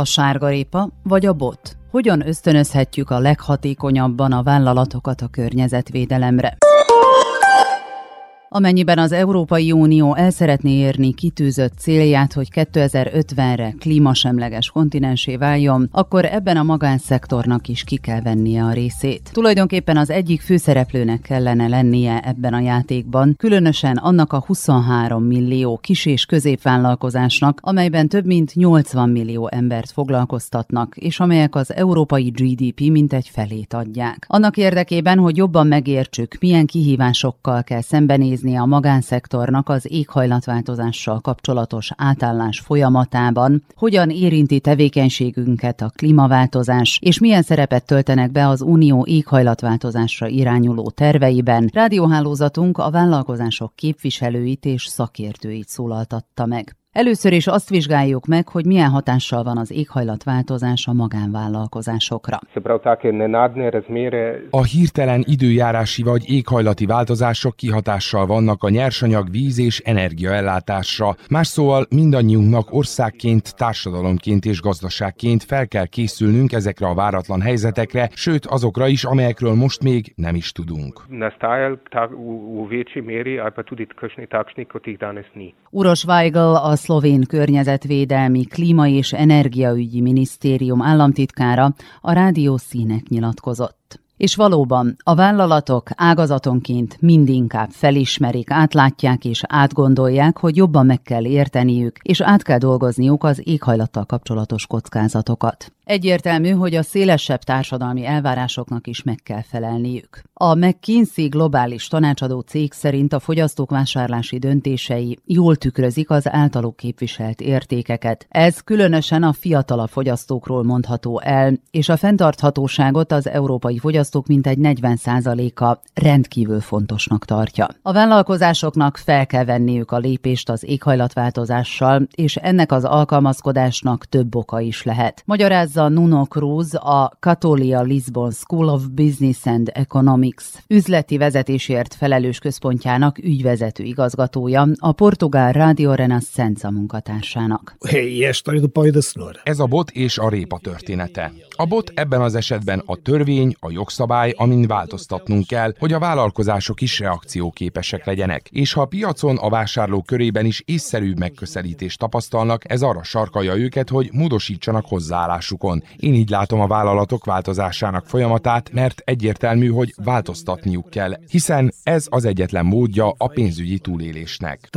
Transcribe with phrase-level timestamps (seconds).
[0.00, 1.76] A sárgarépa vagy a bot?
[1.90, 6.56] Hogyan ösztönözhetjük a leghatékonyabban a vállalatokat a környezetvédelemre?
[8.48, 16.24] Amennyiben az Európai Unió el szeretné érni kitűzött célját, hogy 2050-re klímasemleges kontinensé váljon, akkor
[16.24, 19.30] ebben a magánszektornak is ki kell vennie a részét.
[19.32, 26.06] Tulajdonképpen az egyik főszereplőnek kellene lennie ebben a játékban, különösen annak a 23 millió kis-
[26.06, 33.28] és középvállalkozásnak, amelyben több mint 80 millió embert foglalkoztatnak, és amelyek az európai GDP mintegy
[33.32, 34.24] felét adják.
[34.28, 42.60] Annak érdekében, hogy jobban megértsük, milyen kihívásokkal kell szembenézni a magánszektornak az éghajlatváltozással kapcsolatos átállás
[42.60, 50.90] folyamatában, hogyan érinti tevékenységünket a klímaváltozás, és milyen szerepet töltenek be az Unió éghajlatváltozásra irányuló
[50.90, 51.70] terveiben.
[51.72, 56.76] Rádióhálózatunk a vállalkozások képviselőit és szakértőit szólaltatta meg.
[56.96, 62.38] Először is azt vizsgáljuk meg, hogy milyen hatással van az éghajlatváltozás a magánvállalkozásokra.
[64.50, 71.16] A hirtelen időjárási vagy éghajlati változások kihatással vannak a nyersanyag, víz és energiaellátásra.
[71.30, 78.46] Más szóval mindannyiunknak országként, társadalomként és gazdaságként fel kell készülnünk ezekre a váratlan helyzetekre, sőt
[78.46, 81.02] azokra is, amelyekről most még nem is tudunk.
[85.70, 94.05] Uros Weigel, a szlovén környezetvédelmi, klíma és energiaügyi minisztérium államtitkára a rádió színek nyilatkozott.
[94.16, 101.98] És valóban a vállalatok ágazatonként mindinkább felismerik, átlátják és átgondolják, hogy jobban meg kell érteniük,
[102.02, 105.72] és át kell dolgozniuk az éghajlattal kapcsolatos kockázatokat.
[105.84, 110.22] Egyértelmű, hogy a szélesebb társadalmi elvárásoknak is meg kell felelniük.
[110.34, 117.40] A McKinsey globális tanácsadó cég szerint a fogyasztók vásárlási döntései jól tükrözik az általuk képviselt
[117.40, 118.26] értékeket.
[118.28, 125.78] Ez különösen a fiatalabb fogyasztókról mondható el, és a fenntarthatóságot az európai fogyasztók mintegy 40%-a
[125.94, 127.68] rendkívül fontosnak tartja.
[127.82, 134.60] A vállalkozásoknak fel kell venniük a lépést az éghajlatváltozással, és ennek az alkalmazkodásnak több oka
[134.60, 135.22] is lehet.
[135.24, 142.38] Magyaráz magyarázza Nuno Cruz, a Católia Lisbon School of Business and Economics üzleti vezetésért felelős
[142.38, 147.76] központjának ügyvezető igazgatója, a portugál Rádio Renascença munkatársának.
[149.42, 151.32] Ez a bot és a répa története.
[151.56, 153.95] A bot ebben az esetben a törvény, a jogszabály,
[154.36, 158.48] amin változtatnunk kell, hogy a vállalkozások is reakcióképesek legyenek.
[158.50, 163.88] És ha a piacon, a vásárlók körében is észszerűbb megközelítést tapasztalnak, ez arra sarkalja őket,
[163.88, 165.82] hogy módosítsanak hozzáállásuk piacukon.
[165.96, 172.24] Én így látom a vállalatok változásának folyamatát, mert egyértelmű, hogy változtatniuk kell, hiszen ez az
[172.24, 174.68] egyetlen módja a pénzügyi túlélésnek.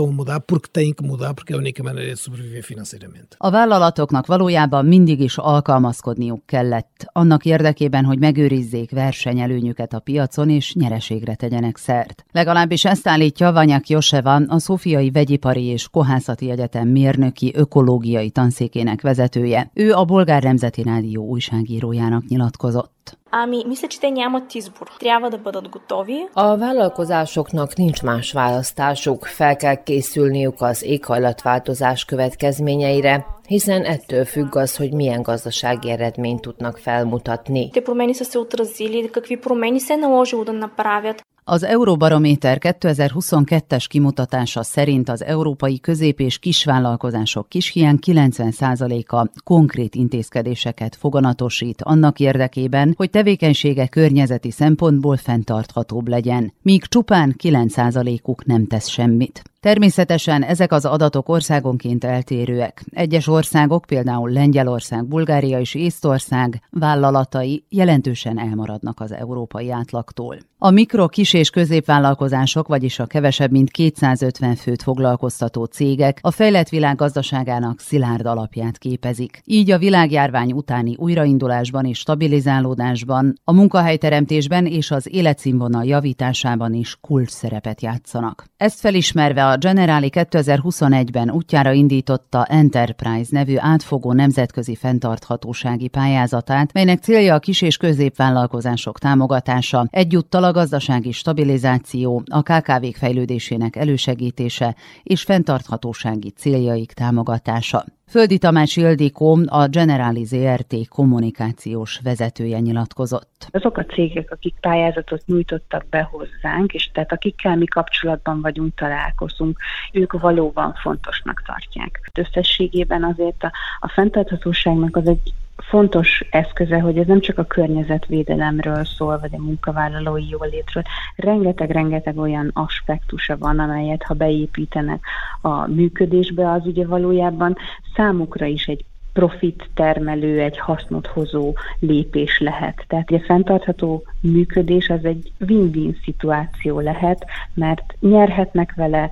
[3.38, 10.74] A vállalatoknak valójában mindig is alkalmazkodniuk kellett, annak érdekében, hogy megőrizzék versenyelőnyüket a piacon és
[10.74, 12.26] nyereségre tegyenek szert.
[12.32, 19.72] Legalábbis ezt állítja Vanyak Joseva, a Szófiai Vegyipari és Kohászati Egyetem mérnöki ökológiai tanszékének vezetője.
[19.74, 22.99] Ő a Bolgár Nemzeti Rádió újságírójának nyilatkozott
[23.31, 24.87] Ами, мисля, че те нямат избор.
[25.01, 26.29] Трябва да бъдат готоvi.
[26.35, 34.77] A vállalkozásoknak nincs más választásuk, fel kell készülniük az éghajlatváltozás következményeire, hiszen ettől függ az,
[34.77, 37.71] hogy milyen gazdasági eredményt tudnak felmutatni.
[37.71, 41.23] Те промени са се отразили, какви промени се е наложило да направят.
[41.52, 51.82] Az Euróbarométer 2022-es kimutatása szerint az európai közép- és kisvállalkozások kishián 90%-a konkrét intézkedéseket foganatosít
[51.82, 59.42] annak érdekében, hogy tevékenysége környezeti szempontból fenntarthatóbb legyen, míg csupán 9%-uk nem tesz semmit.
[59.62, 62.84] Természetesen ezek az adatok országonként eltérőek.
[62.92, 70.38] Egyes országok, például Lengyelország, Bulgária és Észtország vállalatai jelentősen elmaradnak az európai átlagtól.
[70.62, 76.70] A mikro, kis és középvállalkozások, vagyis a kevesebb mint 250 főt foglalkoztató cégek a fejlett
[76.70, 79.42] világ gazdaságának szilárd alapját képezik.
[79.46, 87.30] Így a világjárvány utáni újraindulásban és stabilizálódásban, a munkahelyteremtésben és az életszínvonal javításában is kulcs
[87.30, 88.46] szerepet játszanak.
[88.58, 97.34] Ezt felismerve a Generali 2021-ben útjára indította Enterprise nevű átfogó nemzetközi fenntarthatósági pályázatát, melynek célja
[97.34, 106.30] a kis- és középvállalkozások támogatása, egyúttal a gazdasági stabilizáció, a KKV-k fejlődésének elősegítése és fenntarthatósági
[106.30, 107.86] céljaik támogatása.
[108.10, 113.48] Földi Tamás Ildikó, a Generali ZRT kommunikációs vezetője nyilatkozott.
[113.52, 119.60] Azok a cégek, akik pályázatot nyújtottak be hozzánk, és tehát akikkel mi kapcsolatban vagyunk, találkozunk,
[119.92, 122.12] ők valóban fontosnak tartják.
[122.14, 128.86] Összességében azért a, a fenntarthatóságnak az egy fontos eszköze, hogy ez nem csak a környezetvédelemről
[128.86, 130.84] szól, vagy a munkavállalói jólétről.
[131.16, 135.04] Rengeteg-rengeteg olyan aspektusa van, amelyet ha beépítenek
[135.42, 137.58] a működésbe, az ugye valójában
[137.96, 142.86] számukra is egy profit termelő, egy hasznot hozó lépés lehet.
[142.88, 149.10] Tehát a fenntartható működés az egy win-win szituáció lehet, mert nyerhetnek vele,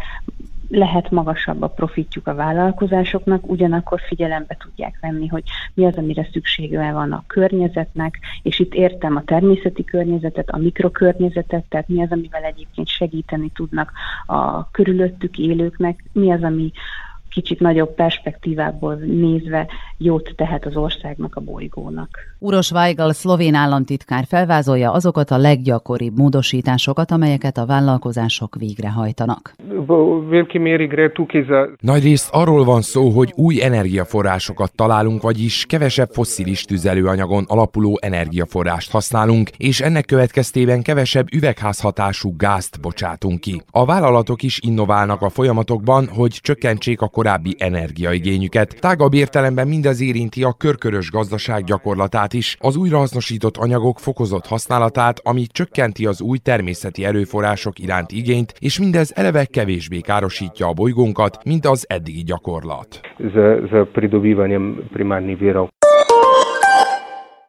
[0.69, 5.43] lehet magasabb a profitjuk a vállalkozásoknak, ugyanakkor figyelembe tudják venni, hogy
[5.73, 11.65] mi az, amire szüksége van a környezetnek, és itt értem a természeti környezetet, a mikrokörnyezetet,
[11.69, 13.91] tehát mi az, amivel egyébként segíteni tudnak
[14.25, 16.71] a körülöttük élőknek, mi az, ami
[17.41, 19.67] kicsit nagyobb perspektívából nézve
[19.97, 22.09] jót tehet az országnak, a bolygónak.
[22.39, 29.55] Uros Weigel szlovén államtitkár felvázolja azokat a leggyakoribb módosításokat, amelyeket a vállalkozások végrehajtanak.
[31.79, 39.49] Nagyrészt arról van szó, hogy új energiaforrásokat találunk, vagyis kevesebb fosszilis tüzelőanyagon alapuló energiaforrást használunk,
[39.57, 43.61] és ennek következtében kevesebb üvegházhatású gázt bocsátunk ki.
[43.71, 48.79] A vállalatok is innoválnak a folyamatokban, hogy csökkentsék a korábbi energiaigényüket.
[48.79, 55.45] Tágabb értelemben mindez érinti a körkörös gazdaság gyakorlatát is, az újrahasznosított anyagok fokozott használatát, ami
[55.51, 61.65] csökkenti az új természeti erőforrások iránti igényt, és mindez eleve kevésbé károsítja a bolygónkat, mint
[61.65, 62.99] az eddigi gyakorlat.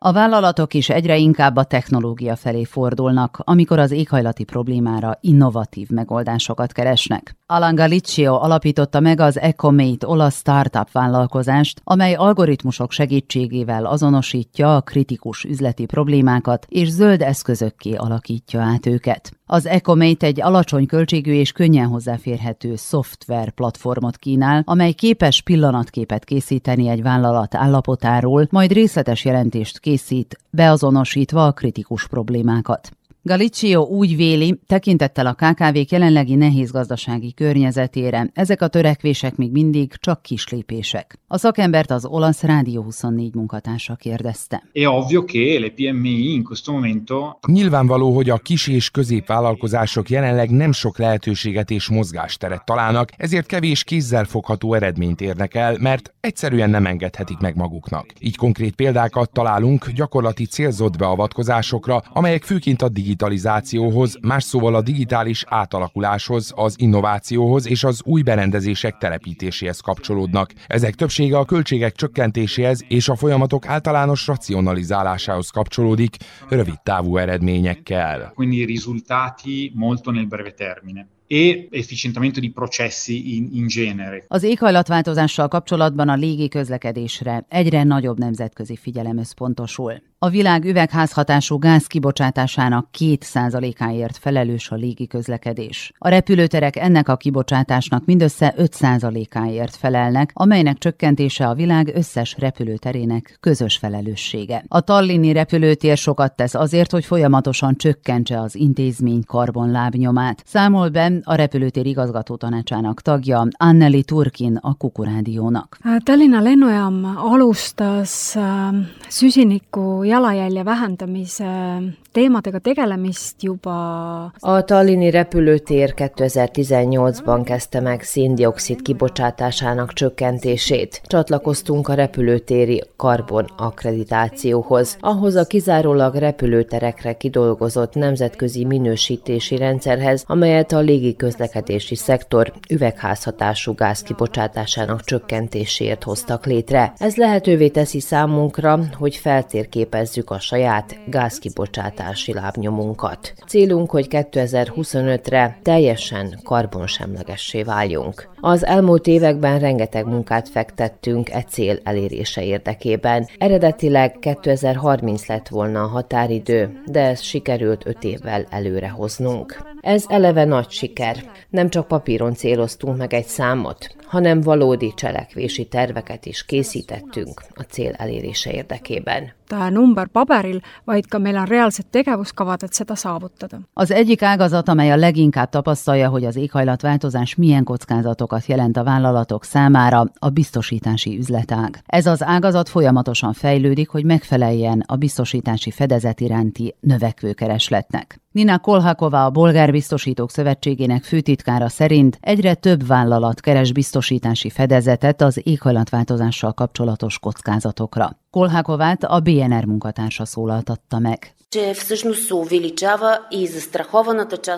[0.00, 6.72] A vállalatok is egyre inkább a technológia felé fordulnak, amikor az éghajlati problémára innovatív megoldásokat
[6.72, 7.36] keresnek.
[7.46, 15.44] Alan Galiccio alapította meg az Ecomate olasz startup vállalkozást, amely algoritmusok segítségével azonosítja a kritikus
[15.44, 19.32] üzleti problémákat és zöld eszközökké alakítja át őket.
[19.50, 26.88] Az Ecomate egy alacsony költségű és könnyen hozzáférhető szoftver platformot kínál, amely képes pillanatképet készíteni
[26.88, 32.97] egy vállalat állapotáról, majd részletes jelentést készít, beazonosítva a kritikus problémákat.
[33.22, 39.92] Galicio úgy véli, tekintettel a KKV-k jelenlegi nehéz gazdasági környezetére, ezek a törekvések még mindig
[39.96, 41.18] csak kislépések.
[41.26, 44.62] A szakembert az olasz Rádió 24 munkatársa kérdezte.
[47.46, 53.84] Nyilvánvaló, hogy a kis és középvállalkozások jelenleg nem sok lehetőséget és mozgásteret találnak, ezért kevés
[53.84, 58.06] kézzel fogható eredményt érnek el, mert egyszerűen nem engedhetik meg maguknak.
[58.20, 64.82] Így konkrét példákat találunk gyakorlati célzott beavatkozásokra, amelyek főként a digitális digitalizációhoz, más szóval a
[64.82, 70.52] digitális átalakuláshoz, az innovációhoz és az új berendezések telepítéséhez kapcsolódnak.
[70.66, 76.16] Ezek többsége a költségek csökkentéséhez és a folyamatok általános racionalizálásához kapcsolódik,
[76.48, 78.32] rövid távú eredményekkel.
[78.34, 84.24] Quindi risultati molto nel breve termine e efficientamento di processi in, in genere.
[84.28, 90.02] Az éghajlatváltozással kapcsolatban a légi közlekedésre egyre nagyobb nemzetközi figyelem összpontosul.
[90.20, 95.92] A világ üvegházhatású gáz kibocsátásának 2%-áért felelős a légi közlekedés.
[95.98, 103.76] A repülőterek ennek a kibocsátásnak mindössze 5%-áért felelnek, amelynek csökkentése a világ összes repülőterének közös
[103.76, 104.64] felelőssége.
[104.68, 110.42] A Tallini repülőtér sokat tesz azért, hogy folyamatosan csökkentse az intézmény karbonlábnyomát.
[110.46, 115.78] Számol be a repülőtér igazgató tanácsának tagja Anneli Turkin a Kukurádiónak.
[116.04, 118.36] Tallinna lennujaam alustas
[119.08, 121.80] süsiniku jalajälje vähendamise
[122.12, 124.20] teemadega tegelemist juba.
[124.38, 131.00] A Tallini repülőtér 2018-ban kezdte meg széndiokszid kibocsátásának csökkentését.
[131.04, 140.78] Csatlakoztunk a repülőtéri karbon akkreditációhoz, ahhoz a kizárólag repülőterekre kidolgozott nemzetközi minősítési rendszerhez, amelyet a
[140.78, 146.92] légi közlekedési szektor üvegházhatású gáz kibocsátásának csökkentéséért hoztak létre.
[146.98, 153.32] Ez lehetővé teszi számunkra, hogy feltérképezzük a saját gázkibocsátást kibocsátási lábnyomunkat.
[153.46, 158.28] Célunk, hogy 2025-re teljesen karbonsemlegessé váljunk.
[158.40, 163.28] Az elmúlt években rengeteg munkát fektettünk e cél elérése érdekében.
[163.38, 169.62] Eredetileg 2030 lett volna a határidő, de ez sikerült 5 évvel előrehoznunk.
[169.80, 171.16] Ez eleve nagy siker.
[171.50, 177.92] Nem csak papíron céloztunk meg egy számot, hanem valódi cselekvési terveket is készítettünk a cél
[177.92, 179.32] elérése érdekében.
[179.70, 183.58] number paberil, vaid ka meil on reaalsed tegevuskavad, et seda saavutada.
[183.72, 189.44] Az egyik ágazat, amely a leginkább tapasztalja, hogy az éghajlatváltozás milyen kockázatokat jelent a vállalatok
[189.44, 191.82] számára, a biztosítási üzletág.
[191.86, 198.20] Ez az ágazat folyamatosan fejlődik, hogy megfeleljen a biztosítási fedezet iránti növekvő keresletnek.
[198.38, 205.40] Nina Kolhakova, a Bolgár Biztosítók Szövetségének főtitkára szerint egyre több vállalat keres biztosítási fedezetet az
[205.44, 208.18] éghajlatváltozással kapcsolatos kockázatokra.
[208.30, 211.34] Kolhakovát a BNR munkatársa szólaltatta meg.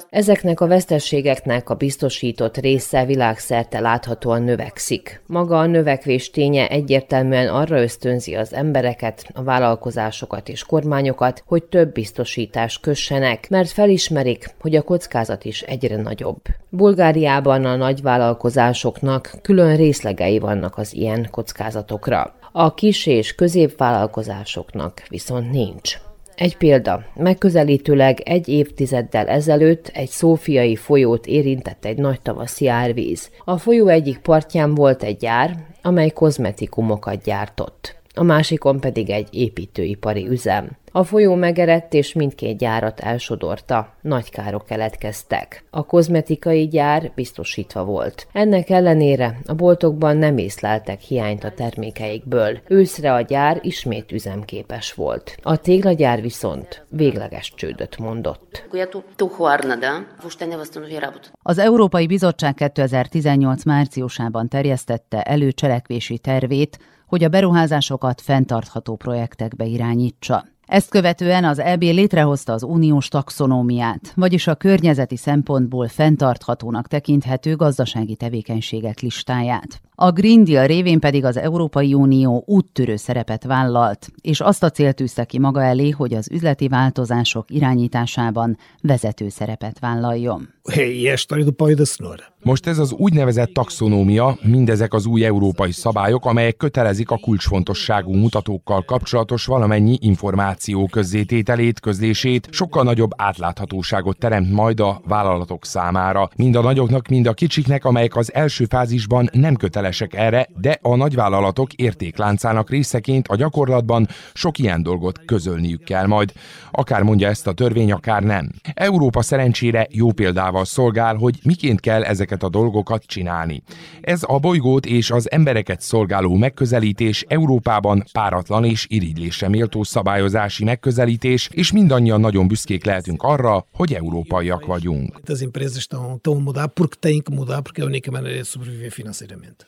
[0.09, 5.23] Ezeknek a vesztességeknek a biztosított része világszerte láthatóan növekszik.
[5.27, 11.93] Maga a növekvés ténye egyértelműen arra ösztönzi az embereket, a vállalkozásokat és kormányokat, hogy több
[11.93, 16.43] biztosítást kössenek, mert felismerik, hogy a kockázat is egyre nagyobb.
[16.69, 22.35] Bulgáriában a nagyvállalkozásoknak külön részlegei vannak az ilyen kockázatokra.
[22.53, 25.97] A kis és középvállalkozásoknak viszont nincs.
[26.41, 27.05] Egy példa.
[27.15, 33.31] Megközelítőleg egy évtizeddel ezelőtt egy szófiai folyót érintett egy nagy tavaszi árvíz.
[33.45, 40.29] A folyó egyik partján volt egy gyár, amely kozmetikumokat gyártott a másikon pedig egy építőipari
[40.29, 40.71] üzem.
[40.93, 43.95] A folyó megerett, és mindkét gyárat elsodorta.
[44.01, 45.65] Nagy károk keletkeztek.
[45.71, 48.27] A kozmetikai gyár biztosítva volt.
[48.33, 52.59] Ennek ellenére a boltokban nem észleltek hiányt a termékeikből.
[52.69, 55.37] Őszre a gyár ismét üzemképes volt.
[55.43, 58.65] A téglagyár viszont végleges csődöt mondott.
[61.43, 66.79] Az Európai Bizottság 2018 márciusában terjesztette elő cselekvési tervét,
[67.11, 70.45] hogy a beruházásokat fenntartható projektekbe irányítsa.
[70.71, 78.17] Ezt követően az EB létrehozta az uniós taxonómiát, vagyis a környezeti szempontból fenntarthatónak tekinthető gazdasági
[78.17, 79.81] tevékenységek listáját.
[79.95, 84.97] A Green Deal révén pedig az Európai Unió úttörő szerepet vállalt, és azt a célt
[84.97, 90.49] tűzte ki maga elé, hogy az üzleti változások irányításában vezető szerepet vállaljon.
[92.43, 98.85] Most ez az úgynevezett taxonómia, mindezek az új európai szabályok, amelyek kötelezik a kulcsfontosságú mutatókkal
[98.85, 99.99] kapcsolatos valamennyi
[100.67, 107.27] információ közzétételét, közlését, sokkal nagyobb átláthatóságot teremt majd a vállalatok számára, mind a nagyoknak, mind
[107.27, 113.29] a kicsiknek, amelyek az első fázisban nem kötelező képesek erre, de a nagyvállalatok értékláncának részeként
[113.29, 116.33] a gyakorlatban sok ilyen dolgot közölniük kell majd.
[116.71, 118.51] Akár mondja ezt a törvény, akár nem.
[118.75, 123.63] Európa szerencsére jó példával szolgál, hogy miként kell ezeket a dolgokat csinálni.
[124.01, 129.83] Ez a bolygót és az embereket szolgáló megközelítés Európában páratlan és irigylésre méltó
[130.51, 135.21] szabályozási megközelítés, és mindannyian nagyon büszkék lehetünk arra, hogy európaiak vagyunk.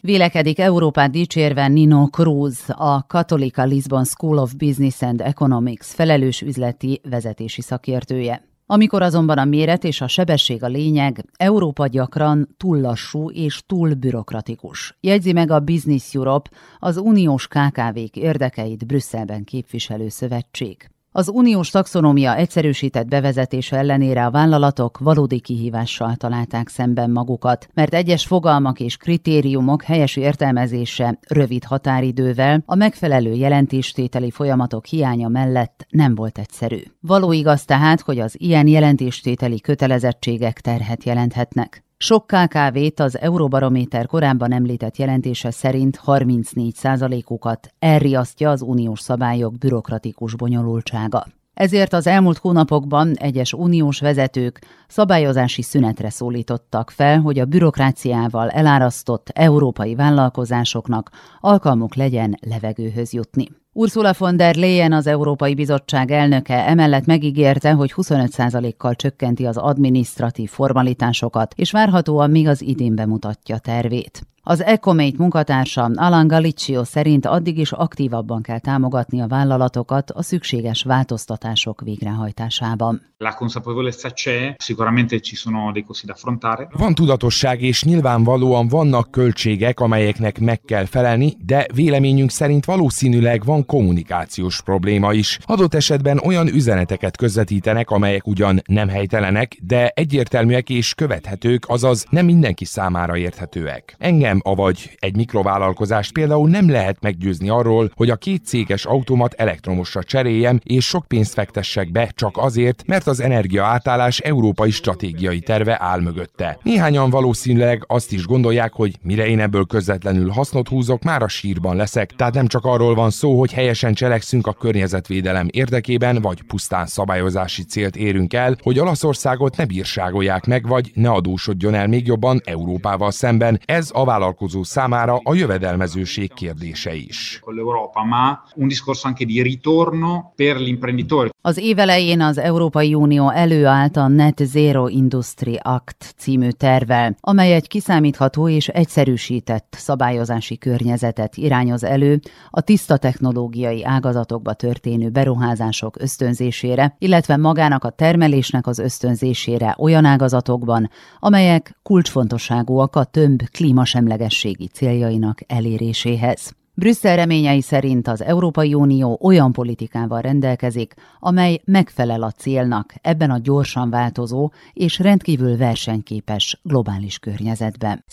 [0.01, 7.01] Vélekedik Európát dicsérve Nino Cruz, a Katolika Lisbon School of Business and Economics felelős üzleti
[7.05, 8.52] vezetési szakértője.
[8.73, 13.95] Amikor azonban a méret és a sebesség a lényeg, Európa gyakran túl lassú és túl
[13.95, 14.97] bürokratikus.
[15.01, 20.91] Jegyzi meg a Business Europe, az uniós KKV-k érdekeit Brüsszelben képviselő szövetség.
[21.15, 28.27] Az uniós taxonómia egyszerűsített bevezetése ellenére a vállalatok valódi kihívással találták szemben magukat, mert egyes
[28.27, 36.39] fogalmak és kritériumok helyes értelmezése rövid határidővel a megfelelő jelentéstételi folyamatok hiánya mellett nem volt
[36.39, 36.81] egyszerű.
[37.01, 41.85] Való igaz tehát, hogy az ilyen jelentéstételi kötelezettségek terhet jelenthetnek.
[42.03, 51.27] Sok KKV-t az Euróbarométer korábban említett jelentése szerint 34%-ukat elriasztja az uniós szabályok bürokratikus bonyolultsága.
[51.55, 59.29] Ezért az elmúlt hónapokban egyes uniós vezetők szabályozási szünetre szólítottak fel, hogy a bürokráciával elárasztott
[59.29, 63.49] európai vállalkozásoknak alkalmuk legyen levegőhöz jutni.
[63.75, 70.51] Ursula von der Leyen, az Európai Bizottság elnöke emellett megígérte, hogy 25%-kal csökkenti az adminisztratív
[70.51, 74.27] formalitásokat, és várhatóan még az idén bemutatja tervét.
[74.45, 80.83] Az Ecomate munkatársa Alan Galiccio szerint addig is aktívabban kell támogatni a vállalatokat a szükséges
[80.83, 83.03] változtatások végrehajtásában.
[83.19, 86.69] La consapevolezza c'è, sicuramente ci sono dei costi da affrontare.
[86.73, 93.62] Van tudatosság és nyilvánvalóan vannak költségek, amelyeknek meg kell felelni, de véleményünk szerint valószínűleg van
[93.67, 95.39] kommunikációs probléma is.
[95.45, 102.25] Adott esetben olyan üzeneteket közvetítenek, amelyek ugyan nem helytelenek, de egyértelműek és követhetők, azaz nem
[102.25, 103.95] mindenki számára érthetőek.
[103.99, 110.03] Engem, avagy egy mikrovállalkozást például nem lehet meggyőzni arról, hogy a két céges automat elektromosra
[110.03, 115.77] cseréljem, és sok pénzt fektessek be csak azért, mert az energia átállás európai stratégiai terve
[115.81, 116.59] áll mögötte.
[116.63, 121.77] Néhányan valószínűleg azt is gondolják, hogy mire én ebből közvetlenül hasznot húzok, már a sírban
[121.77, 126.87] leszek, tehát nem csak arról van szó, hogy helyesen cselekszünk a környezetvédelem érdekében, vagy pusztán
[126.87, 132.41] szabályozási célt érünk el, hogy Olaszországot ne bírságolják meg, vagy ne adósodjon el még jobban
[132.45, 133.61] Európával szemben.
[133.65, 137.41] Ez a vállalkozó számára a jövedelmezőség kérdése is.
[141.45, 147.53] Az év elején az Európai Unió előállt a Net Zero Industry Act című tervvel, amely
[147.53, 152.21] egy kiszámítható és egyszerűsített szabályozási környezetet irányoz elő
[152.51, 160.91] a tiszta technológiai ágazatokba történő beruházások ösztönzésére, illetve magának a termelésnek az ösztönzésére olyan ágazatokban,
[161.19, 166.53] amelyek kulcsfontosságúak a több klímasemlegességi céljainak eléréséhez.
[166.75, 173.39] Brüsszel reményei szerint az Európai Unió olyan politikával rendelkezik, amely megfelel a célnak ebben a
[173.39, 178.05] gyorsan változó és rendkívül versenyképes globális környezetben.